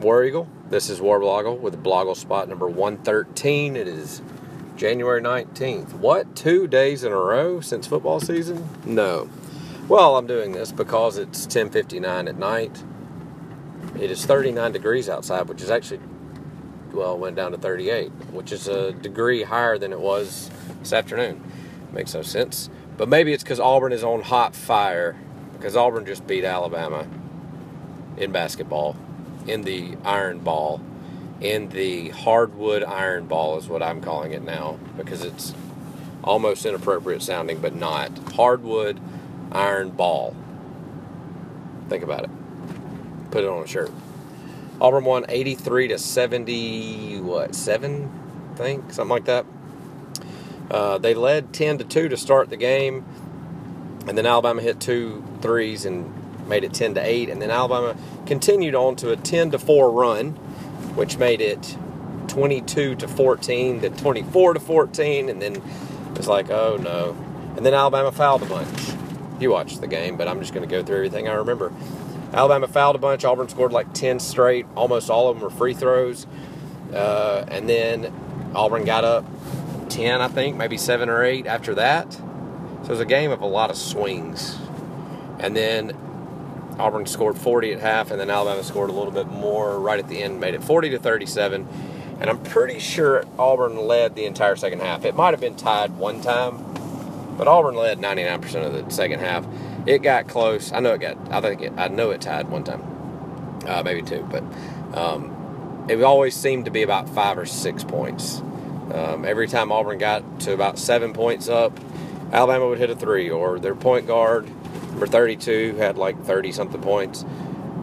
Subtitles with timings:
[0.00, 0.48] War Eagle.
[0.70, 3.76] This is Warblogle with Blogle spot number 113.
[3.76, 4.22] It is
[4.74, 5.92] January 19th.
[5.92, 6.34] What?
[6.34, 8.66] Two days in a row since football season?
[8.86, 9.28] No.
[9.88, 12.82] Well, I'm doing this because it's 10:59 at night.
[14.00, 16.00] It is 39 degrees outside, which is actually
[16.94, 21.42] well went down to 38, which is a degree higher than it was this afternoon.
[21.92, 22.70] Makes no sense.
[22.96, 25.16] But maybe it's because Auburn is on hot fire
[25.52, 27.06] because Auburn just beat Alabama
[28.16, 28.96] in basketball,
[29.46, 30.80] in the Iron Bowl,
[31.40, 35.54] in the hardwood Iron Bowl is what I'm calling it now because it's
[36.22, 38.10] almost inappropriate sounding, but not.
[38.34, 39.00] Hardwood
[39.52, 40.36] Iron Bowl.
[41.88, 42.30] Think about it.
[43.30, 43.90] Put it on a shirt.
[44.80, 48.10] Auburn won 83 to 70, what, 7,
[48.52, 48.92] I think?
[48.92, 49.44] Something like that.
[50.70, 53.04] Uh, they led 10 to 2 to start the game,
[54.06, 56.14] and then Alabama hit two threes and
[56.46, 59.90] made it 10 to 8, and then Alabama continued on to a 10 to 4
[59.90, 60.32] run,
[60.94, 61.76] which made it
[62.28, 67.16] 22 to 14, then 24 to 14, and then it was like, oh no.
[67.56, 68.92] And then Alabama fouled a bunch.
[69.40, 71.72] You watched the game, but I'm just going to go through everything I remember.
[72.32, 73.24] Alabama fouled a bunch.
[73.24, 74.66] Auburn scored like 10 straight.
[74.76, 76.26] Almost all of them were free throws.
[76.92, 78.12] Uh, and then
[78.54, 79.24] Auburn got up
[79.88, 82.12] 10, I think, maybe 7 or 8 after that.
[82.12, 84.56] So it was a game of a lot of swings.
[85.38, 85.96] And then
[86.80, 90.08] Auburn scored 40 at half, and then Alabama scored a little bit more right at
[90.08, 91.68] the end, made it 40 to 37.
[92.20, 95.04] And I'm pretty sure Auburn led the entire second half.
[95.04, 96.64] It might have been tied one time,
[97.36, 99.46] but Auburn led 99% of the second half.
[99.86, 100.72] It got close.
[100.72, 101.16] I know it got.
[101.30, 102.82] I think it, I know it tied one time,
[103.66, 104.42] uh, maybe two, but
[104.94, 108.40] um, it always seemed to be about five or six points.
[108.92, 111.78] Um, every time Auburn got to about seven points up,
[112.32, 114.50] Alabama would hit a three, or their point guard,
[114.90, 117.24] number 32, had like 30 something points.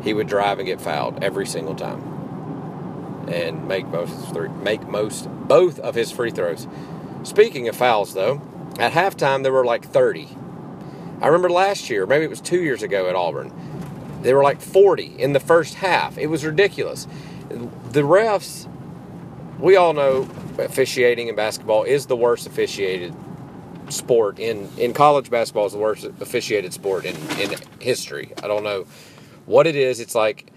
[0.04, 5.28] He would drive and get fouled every single time, and make most three, make most
[5.48, 6.68] both of his free throws.
[7.24, 8.42] Speaking of fouls, though,
[8.80, 10.30] at halftime there were like 30.
[11.22, 13.52] I remember last year, maybe it was two years ago at Auburn,
[14.22, 16.18] they were like 40 in the first half.
[16.18, 17.08] It was ridiculous.
[17.50, 18.70] The refs,
[19.60, 20.30] we all know
[20.60, 23.16] officiating in basketball is the worst officiated
[23.90, 28.34] sport in, in college basketball is the worst officiated sport in, in history.
[28.44, 28.86] I don't know
[29.46, 30.00] what it is.
[30.00, 30.52] It's like,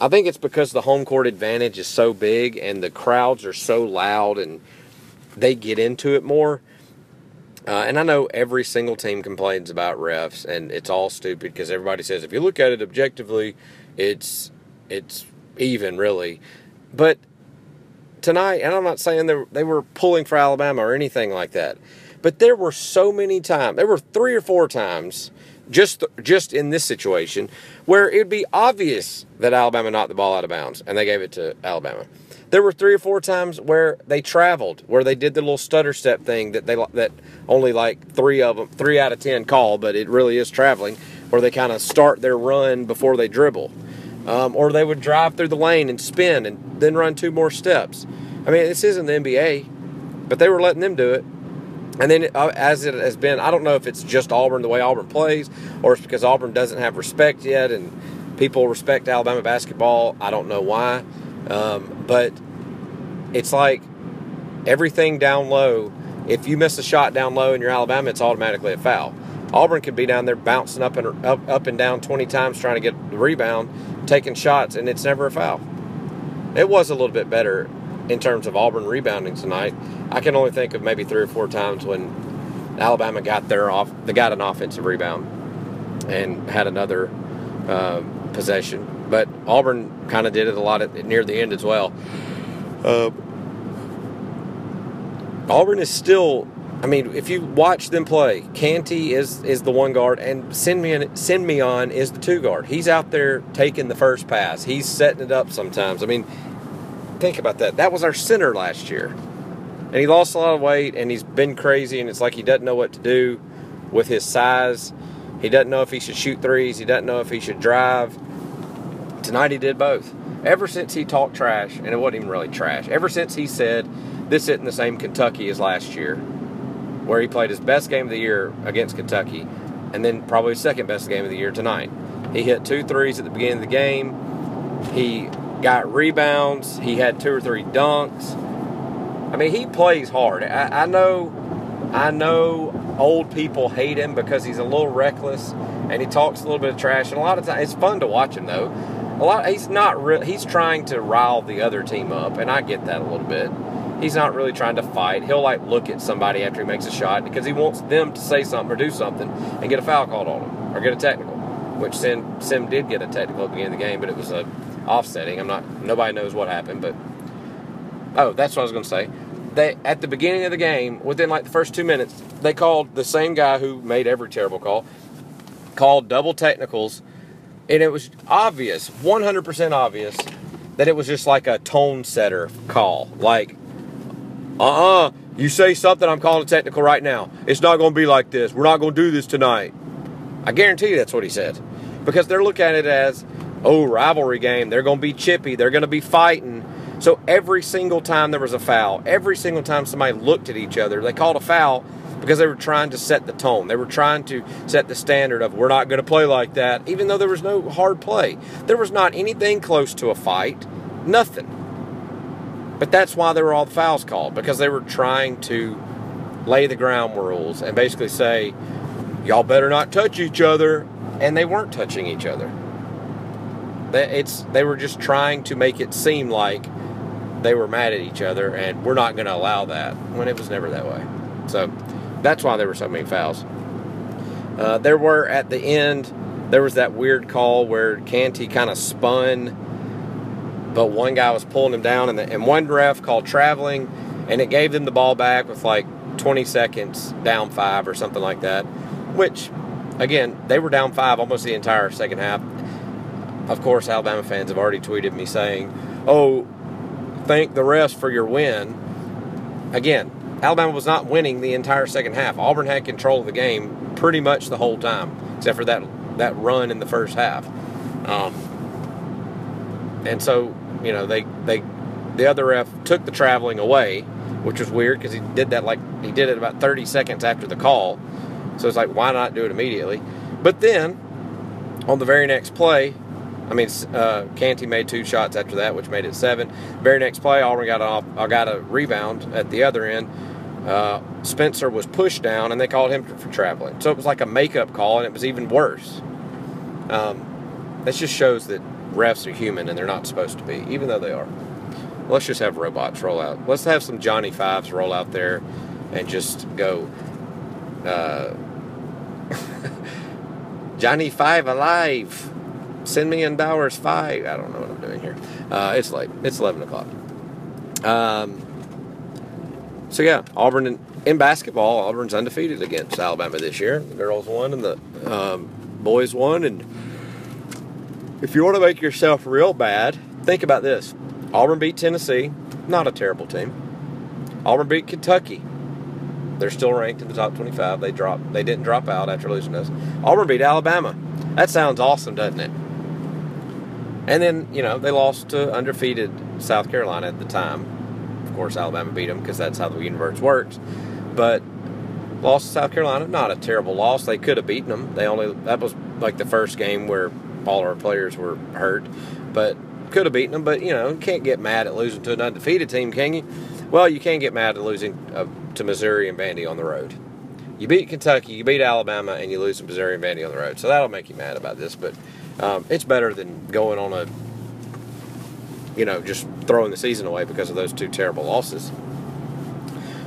[0.00, 3.52] I think it's because the home court advantage is so big and the crowds are
[3.52, 4.60] so loud and
[5.36, 6.60] they get into it more
[7.66, 11.70] uh, and I know every single team complains about refs, and it's all stupid because
[11.70, 13.54] everybody says if you look at it objectively,
[13.96, 14.50] it's
[14.88, 15.26] it's
[15.58, 16.40] even really.
[16.94, 17.18] But
[18.22, 21.76] tonight, and I'm not saying they they were pulling for Alabama or anything like that,
[22.22, 23.76] but there were so many times.
[23.76, 25.30] There were three or four times
[25.70, 27.48] just just in this situation
[27.86, 31.04] where it would be obvious that Alabama knocked the ball out of bounds, and they
[31.04, 32.04] gave it to Alabama.
[32.50, 35.92] There were three or four times where they traveled, where they did the little stutter
[35.92, 37.12] step thing that they that
[37.48, 40.96] only like three of them, three out of ten call, but it really is traveling,
[41.30, 43.70] where they kind of start their run before they dribble,
[44.26, 47.50] um, or they would drive through the lane and spin and then run two more
[47.50, 48.04] steps.
[48.46, 51.24] I mean, this isn't the NBA, but they were letting them do it.
[52.00, 54.68] And then, uh, as it has been, I don't know if it's just Auburn, the
[54.68, 55.50] way Auburn plays,
[55.82, 57.92] or it's because Auburn doesn't have respect yet and
[58.38, 60.16] people respect Alabama basketball.
[60.18, 61.04] I don't know why.
[61.48, 62.32] Um, but
[63.34, 63.82] it's like
[64.66, 65.92] everything down low.
[66.26, 69.14] If you miss a shot down low in your Alabama, it's automatically a foul.
[69.52, 72.76] Auburn could be down there bouncing up and up, up and down 20 times trying
[72.76, 73.68] to get the rebound,
[74.08, 75.60] taking shots, and it's never a foul.
[76.56, 77.68] It was a little bit better
[78.10, 79.74] in terms of Auburn rebounding tonight.
[80.10, 83.90] I can only think of maybe three or four times when Alabama got their off,
[84.04, 85.26] they got an offensive rebound
[86.10, 87.10] and had another
[87.68, 91.64] uh, possession but Auburn kind of did it a lot at, near the end as
[91.64, 91.92] well.
[92.84, 93.10] Uh,
[95.52, 96.46] Auburn is still.
[96.82, 101.10] I mean, if you watch them play, Canty is is the one guard, and Cinmeon
[101.10, 102.66] Cinmeon is the two guard.
[102.66, 104.64] He's out there taking the first pass.
[104.64, 106.02] He's setting it up sometimes.
[106.02, 106.24] I mean,
[107.20, 107.76] think about that.
[107.76, 111.22] That was our center last year, and he lost a lot of weight, and he's
[111.22, 113.40] been crazy, and it's like he doesn't know what to do
[113.92, 114.92] with his size.
[115.40, 116.78] He doesn't know if he should shoot threes.
[116.78, 118.18] He doesn't know if he should drive.
[119.22, 120.14] Tonight he did both.
[120.44, 123.88] Ever since he talked trash, and it wasn't even really trash, ever since he said
[124.30, 128.10] this isn't the same Kentucky as last year, where he played his best game of
[128.10, 129.46] the year against Kentucky,
[129.92, 131.90] and then probably his second best game of the year tonight.
[132.32, 134.14] He hit two threes at the beginning of the game.
[134.94, 135.28] He
[135.62, 136.78] got rebounds.
[136.78, 138.34] He had two or three dunks.
[139.32, 140.42] I mean, he plays hard.
[140.42, 141.32] I, I know,
[141.92, 146.44] I know, old people hate him because he's a little reckless and he talks a
[146.44, 147.10] little bit of trash.
[147.10, 148.68] And a lot of times, it's fun to watch him though
[149.20, 149.46] a lot.
[149.46, 150.22] He's not real.
[150.22, 153.50] He's trying to rile the other team up, and I get that a little bit.
[154.02, 155.24] He's not really trying to fight.
[155.24, 158.20] He'll like look at somebody after he makes a shot because he wants them to
[158.20, 160.96] say something or do something and get a foul called on him or get a
[160.96, 161.34] technical.
[161.34, 164.16] Which Sim, Sim did get a technical at the beginning of the game, but it
[164.16, 164.44] was a
[164.90, 165.38] offsetting.
[165.38, 165.82] I'm not.
[165.82, 166.94] Nobody knows what happened, but
[168.16, 169.08] oh, that's what I was going to say.
[169.54, 172.94] They at the beginning of the game, within like the first two minutes, they called
[172.94, 174.84] the same guy who made every terrible call,
[175.76, 177.02] called double technicals,
[177.68, 180.16] and it was obvious, 100% obvious,
[180.76, 183.56] that it was just like a tone setter call, like
[184.58, 187.30] uh uh you say something, I'm calling a technical right now.
[187.46, 188.52] It's not going to be like this.
[188.52, 189.72] We're not going to do this tonight.
[190.44, 191.58] I guarantee you that's what he said.
[192.04, 193.24] Because they're looking at it as,
[193.64, 194.70] oh, rivalry game.
[194.70, 195.56] They're going to be chippy.
[195.56, 196.64] They're going to be fighting.
[197.00, 200.76] So every single time there was a foul, every single time somebody looked at each
[200.76, 201.84] other, they called a foul
[202.20, 203.68] because they were trying to set the tone.
[203.68, 206.86] They were trying to set the standard of we're not going to play like that,
[206.86, 208.36] even though there was no hard play.
[208.66, 210.66] There was not anything close to a fight,
[211.06, 211.56] nothing.
[212.78, 215.80] But that's why there were all the fouls called because they were trying to
[216.46, 218.54] lay the ground rules and basically say,
[219.24, 220.86] y'all better not touch each other.
[221.20, 222.50] And they weren't touching each other.
[223.94, 226.64] It's they were just trying to make it seem like
[227.42, 230.38] they were mad at each other, and we're not going to allow that when it
[230.38, 231.04] was never that way.
[231.48, 231.72] So
[232.22, 233.44] that's why there were so many fouls.
[234.58, 236.12] Uh, there were at the end,
[236.50, 239.56] there was that weird call where Canty kind of spun
[240.74, 243.90] but one guy was pulling him down, and, the, and one ref called traveling,
[244.28, 245.86] and it gave them the ball back with like
[246.18, 248.62] 20 seconds down five or something like that.
[249.14, 249.50] Which,
[249.98, 252.40] again, they were down five almost the entire second half.
[253.50, 255.72] Of course, Alabama fans have already tweeted me saying,
[256.06, 256.46] "Oh,
[257.24, 258.78] thank the refs for your win."
[259.72, 262.38] Again, Alabama was not winning the entire second half.
[262.38, 265.82] Auburn had control of the game pretty much the whole time, except for that
[266.18, 267.44] that run in the first half.
[268.06, 268.32] Um,
[270.06, 270.54] and so
[270.84, 271.62] you know, they they
[272.14, 274.02] the other ref took the traveling away,
[274.42, 277.48] which was weird because he did that like he did it about 30 seconds after
[277.48, 277.98] the call.
[278.58, 280.00] So it's like, why not do it immediately?
[280.40, 281.00] But then
[281.88, 282.94] on the very next play,
[283.50, 286.50] I mean, uh, Canty made two shots after that, which made it seven.
[286.82, 288.04] Very next play, Auburn got off.
[288.16, 290.08] I got a rebound at the other end.
[290.66, 293.80] Uh, Spencer was pushed down, and they called him for, for, traveling.
[293.80, 296.00] So it was like a makeup call, and it was even worse.
[296.90, 298.60] Um, that just shows that
[298.92, 301.28] refs are human and they're not supposed to be, even though they are.
[302.08, 303.48] Let's just have robots roll out.
[303.48, 305.42] Let's have some Johnny Fives roll out there
[305.92, 306.90] and just go.
[307.84, 308.34] Uh,
[310.78, 312.32] Johnny Five alive.
[312.90, 314.26] Cinmeon Bowers Five.
[314.26, 315.16] I don't know what I'm doing here.
[315.50, 316.10] Uh, it's late.
[316.22, 316.86] It's 11 o'clock.
[317.84, 318.46] Um,
[319.88, 323.80] so yeah, Auburn in, in, basketball, Auburn's undefeated against Alabama this year.
[323.80, 324.78] The girls won and the
[325.10, 325.48] um,
[325.80, 326.64] boys won, and
[328.22, 330.94] if you want to make yourself real bad, think about this.
[331.32, 332.32] Auburn beat Tennessee,
[332.68, 334.40] not a terrible team.
[334.44, 335.42] Auburn beat Kentucky.
[336.38, 337.80] They're still ranked in the top 25.
[337.80, 339.70] They dropped they didn't drop out after losing us.
[340.04, 340.94] Auburn beat Alabama.
[341.34, 342.50] That sounds awesome, doesn't it?
[344.10, 348.24] And then, you know, they lost to undefeated South Carolina at the time.
[348.26, 350.58] Of course, Alabama beat them because that's how the universe works.
[351.14, 351.44] But
[352.20, 354.06] lost to South Carolina, not a terrible loss.
[354.06, 354.96] They could have beaten them.
[354.96, 357.12] They only that was like the first game where
[357.46, 358.84] all our players were hurt,
[359.32, 359.56] but
[359.92, 360.42] could have beaten them.
[360.42, 363.24] But you know, you can't get mad at losing to an undefeated team, can you?
[363.70, 366.94] Well, you can get mad at losing uh, to Missouri and Vandy on the road.
[367.60, 370.38] You beat Kentucky, you beat Alabama, and you lose to Missouri and Vandy on the
[370.38, 370.58] road.
[370.58, 371.76] So that'll make you mad about this.
[371.76, 371.94] But
[372.40, 374.06] um, it's better than going on a,
[375.78, 378.72] you know, just throwing the season away because of those two terrible losses.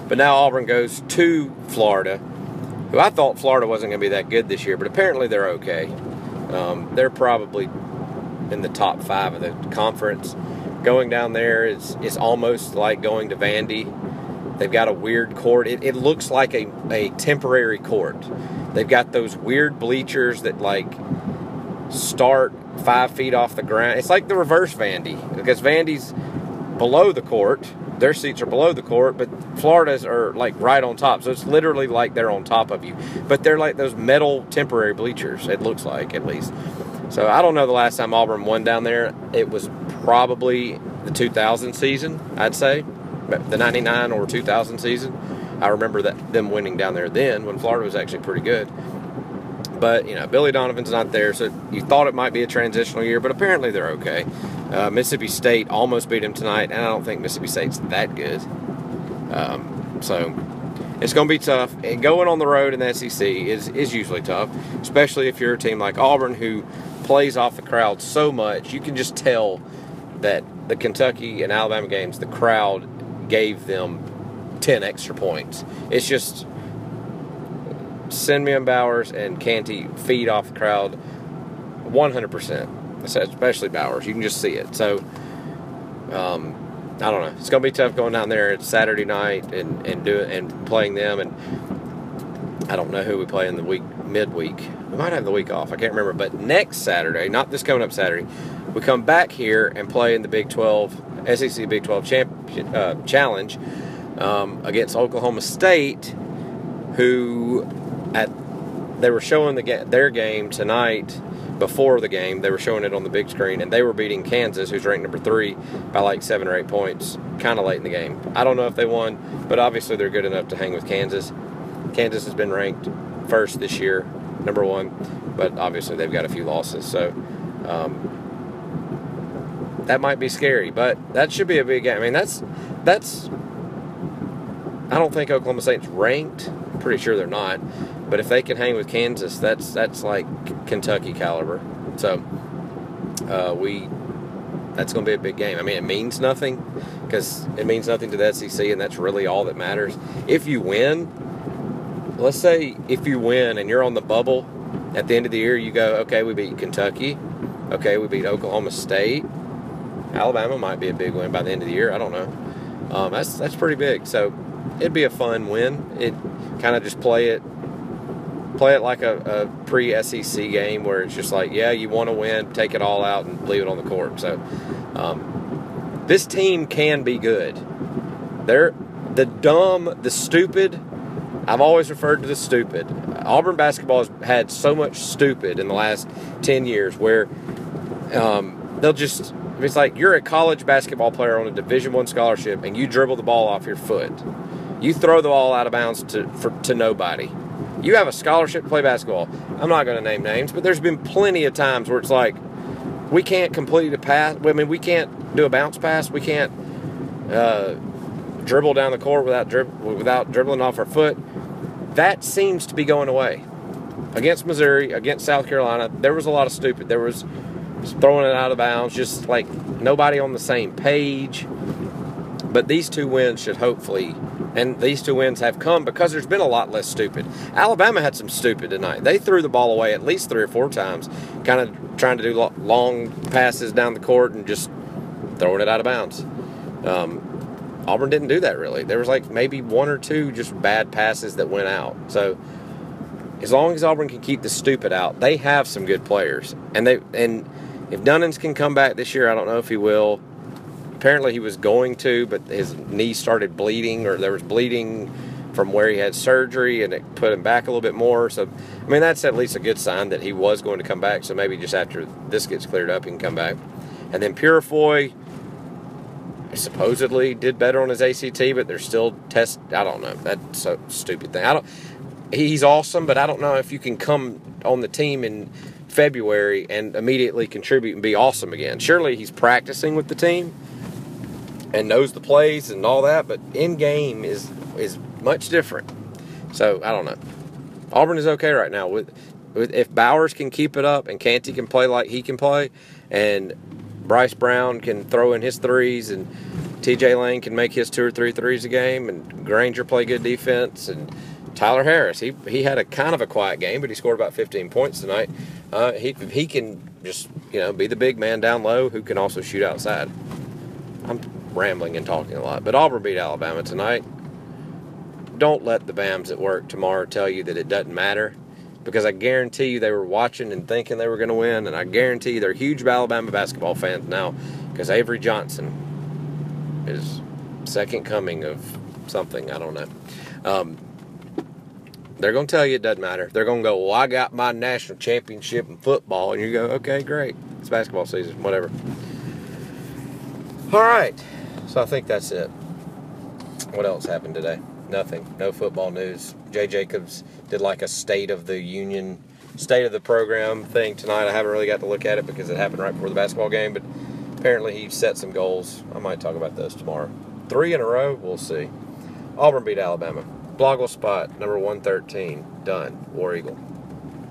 [0.08, 2.18] But now Auburn goes to Florida,
[2.92, 5.50] who I thought Florida wasn't going to be that good this year, but apparently they're
[5.50, 5.86] okay.
[6.52, 7.70] Um, they're probably
[8.52, 10.36] in the top five of the conference.
[10.84, 13.88] Going down there is is almost like going to Vandy.
[14.58, 15.68] They've got a weird court.
[15.68, 18.18] It, it looks like a, a temporary court.
[18.74, 20.92] They've got those weird bleachers that like
[21.94, 24.00] start five feet off the ground.
[24.00, 26.14] It's like the reverse Vandy because Vandy's
[26.78, 27.74] below the court.
[28.00, 31.24] Their seats are below the court, but Florida's are like right on top.
[31.24, 32.98] So it's literally like they're on top of you.
[33.28, 36.54] But they're like those metal temporary bleachers, it looks like at least.
[37.10, 39.14] So I don't know the last time Auburn won down there.
[39.34, 39.70] It was
[40.02, 42.84] probably the 2000 season, I'd say.
[43.30, 45.18] The 99 or 2000 season.
[45.62, 48.68] I remember that them winning down there then when Florida was actually pretty good.
[49.80, 53.04] But, you know, Billy Donovan's not there, so you thought it might be a transitional
[53.04, 54.26] year, but apparently they're okay.
[54.72, 58.42] Uh, Mississippi State almost beat him tonight, and I don't think Mississippi State's that good.
[59.32, 60.34] Um, so
[61.02, 61.76] it's going to be tough.
[61.84, 64.50] And going on the road in the SEC is, is usually tough,
[64.82, 66.64] especially if you're a team like Auburn who
[67.04, 68.74] plays off the crowd so much.
[68.74, 69.62] You can just tell
[70.22, 75.66] that the Kentucky and Alabama games, the crowd gave them 10 extra points.
[75.92, 76.48] It's just
[78.14, 81.00] Cinmeon Bowers and Canty feed off the crowd
[81.86, 84.06] 100%, especially Bowers.
[84.06, 84.76] You can just see it.
[84.76, 85.04] So,
[86.12, 86.56] um,
[87.02, 87.34] I don't know.
[87.40, 88.52] It's going to be tough going down there.
[88.52, 91.20] It's Saturday night and, and doing and playing them.
[91.20, 94.58] And I don't know who we play in the week midweek.
[94.90, 95.72] We might have the week off.
[95.72, 96.14] I can't remember.
[96.14, 98.28] But next Saturday, not this coming up Saturday,
[98.74, 101.02] we come back here and play in the Big 12
[101.36, 103.58] SEC Big 12 champ, uh, Challenge
[104.18, 106.16] um, against Oklahoma State,
[106.96, 107.64] who
[108.14, 108.30] at
[109.02, 111.20] they were showing the their game tonight
[111.60, 112.42] before the game.
[112.42, 115.04] They were showing it on the big screen, and they were beating Kansas, who's ranked
[115.04, 115.56] number three,
[115.92, 118.20] by like seven or eight points, kind of late in the game.
[118.36, 121.32] I don't know if they won, but obviously they're good enough to hang with Kansas.
[121.94, 122.90] Kansas has been ranked
[123.30, 124.06] first this year,
[124.44, 124.90] number one,
[125.36, 127.10] but obviously they've got a few losses, so
[127.68, 128.22] um,
[129.86, 130.72] that might be scary.
[130.72, 131.98] But that should be a big game.
[131.98, 132.44] I mean, that's
[132.84, 133.30] that's.
[134.90, 136.52] I don't think Oklahoma State's ranked.
[136.80, 137.60] pretty sure they're not.
[138.14, 140.28] But if they can hang with Kansas, that's that's like
[140.68, 141.60] Kentucky caliber.
[141.96, 142.24] So
[143.28, 143.90] uh, we
[144.76, 145.58] that's going to be a big game.
[145.58, 146.64] I mean, it means nothing
[147.08, 149.98] because it means nothing to the SEC, and that's really all that matters.
[150.28, 151.12] If you win,
[152.20, 154.48] let's say if you win and you're on the bubble
[154.94, 157.18] at the end of the year, you go, okay, we beat Kentucky,
[157.72, 159.26] okay, we beat Oklahoma State,
[160.14, 161.92] Alabama might be a big win by the end of the year.
[161.92, 162.96] I don't know.
[162.96, 164.06] Um, that's that's pretty big.
[164.06, 164.32] So
[164.80, 165.98] it'd be a fun win.
[166.00, 166.14] It
[166.62, 167.42] kind of just play it
[168.64, 172.08] play it like a, a pre SEC game where it's just like, yeah, you want
[172.08, 174.18] to win, take it all out and leave it on the court.
[174.22, 174.42] So
[174.96, 177.58] um, this team can be good.
[178.48, 178.74] They're
[179.16, 180.80] the dumb, the stupid.
[181.46, 182.88] I've always referred to the stupid.
[183.26, 186.08] Auburn basketball has had so much stupid in the last
[186.42, 187.28] ten years where
[188.14, 189.34] um, they'll just.
[189.60, 193.18] It's like you're a college basketball player on a Division One scholarship, and you dribble
[193.18, 194.14] the ball off your foot.
[194.80, 197.30] You throw the ball out of bounds to for, to nobody
[197.84, 199.28] you have a scholarship to play basketball.
[199.60, 202.36] I'm not going to name names, but there's been plenty of times where it's like
[203.12, 204.38] we can't complete a pass.
[204.44, 206.10] I mean, we can't do a bounce pass.
[206.10, 206.52] We can't
[207.30, 207.74] uh,
[208.46, 211.18] dribble down the court without drib- without dribbling off our foot.
[211.96, 213.44] That seems to be going away.
[214.16, 216.88] Against Missouri, against South Carolina, there was a lot of stupid.
[216.88, 217.26] There was
[218.00, 219.48] throwing it out of bounds, just like
[219.82, 221.46] nobody on the same page.
[222.46, 224.16] But these two wins should hopefully
[224.56, 227.26] and these two wins have come because there's been a lot less stupid.
[227.54, 229.04] Alabama had some stupid tonight.
[229.04, 231.10] They threw the ball away at least three or four times,
[231.44, 234.70] kind of trying to do long passes down the court and just
[235.38, 236.22] throwing it out of bounds.
[236.86, 237.30] Um,
[237.88, 238.84] Auburn didn't do that really.
[238.84, 241.96] There was like maybe one or two just bad passes that went out.
[242.08, 242.38] So
[243.42, 246.56] as long as Auburn can keep the stupid out, they have some good players.
[246.74, 247.50] And they and
[247.92, 250.20] if Dunans can come back this year, I don't know if he will
[251.04, 255.12] apparently he was going to, but his knee started bleeding, or there was bleeding
[255.52, 258.30] from where he had surgery, and it put him back a little bit more.
[258.30, 258.48] So,
[258.84, 261.26] I mean, that's at least a good sign that he was going to come back.
[261.26, 263.58] So maybe just after this gets cleared up, he can come back.
[264.14, 265.12] And then Purifoy
[266.54, 269.60] supposedly did better on his ACT, but they're still test.
[269.74, 270.14] I don't know.
[270.14, 271.44] That's a stupid thing.
[271.44, 271.66] I don't.
[272.32, 275.50] He's awesome, but I don't know if you can come on the team in
[275.90, 278.80] February and immediately contribute and be awesome again.
[278.80, 280.54] Surely he's practicing with the team
[281.74, 285.92] and knows the plays and all that, but in game is is much different.
[286.54, 287.18] So I don't know.
[287.92, 289.12] Auburn is okay right now with,
[289.54, 292.70] with if Bowers can keep it up and Canty can play like he can play,
[293.10, 293.54] and
[294.08, 296.28] Bryce Brown can throw in his threes and
[296.82, 297.16] T.J.
[297.16, 300.88] Lang can make his two or three threes a game, and Granger play good defense
[300.88, 301.14] and.
[301.56, 304.34] Tyler Harris, he he had a kind of a quiet game, but he scored about
[304.34, 305.30] 15 points tonight.
[305.72, 309.20] Uh, he he can just you know be the big man down low who can
[309.20, 310.10] also shoot outside.
[311.06, 311.20] I'm
[311.56, 312.64] rambling and talking a lot.
[312.64, 314.04] But Auburn beat Alabama tonight.
[315.38, 318.36] Don't let the BAMs at work tomorrow tell you that it doesn't matter
[318.84, 321.76] because I guarantee you they were watching and thinking they were going to win, and
[321.76, 324.34] I guarantee you they're huge Alabama basketball fans now
[324.72, 327.22] because Avery Johnson is
[327.66, 329.52] second coming of something.
[329.52, 329.88] I don't know.
[330.44, 330.78] Um,
[332.20, 333.30] they're going to tell you it doesn't matter.
[333.32, 336.34] They're going to go, well, I got my national championship in football.
[336.34, 337.36] And you go, okay, great.
[337.60, 338.72] It's basketball season, whatever.
[340.72, 341.22] All right.
[341.68, 342.50] So I think that's it.
[343.74, 344.60] What else happened today?
[344.90, 345.26] Nothing.
[345.40, 346.36] No football news.
[346.52, 349.18] Jay Jacobs did like a state of the union,
[349.56, 351.28] state of the program thing tonight.
[351.28, 353.50] I haven't really got to look at it because it happened right before the basketball
[353.50, 353.82] game, but
[354.38, 355.84] apparently he set some goals.
[355.96, 357.10] I might talk about those tomorrow.
[357.50, 358.70] Three in a row, we'll see.
[359.38, 360.24] Auburn beat Alabama.
[360.58, 362.46] Blogle spot, number 113.
[362.64, 363.06] Done.
[363.14, 363.58] War Eagle.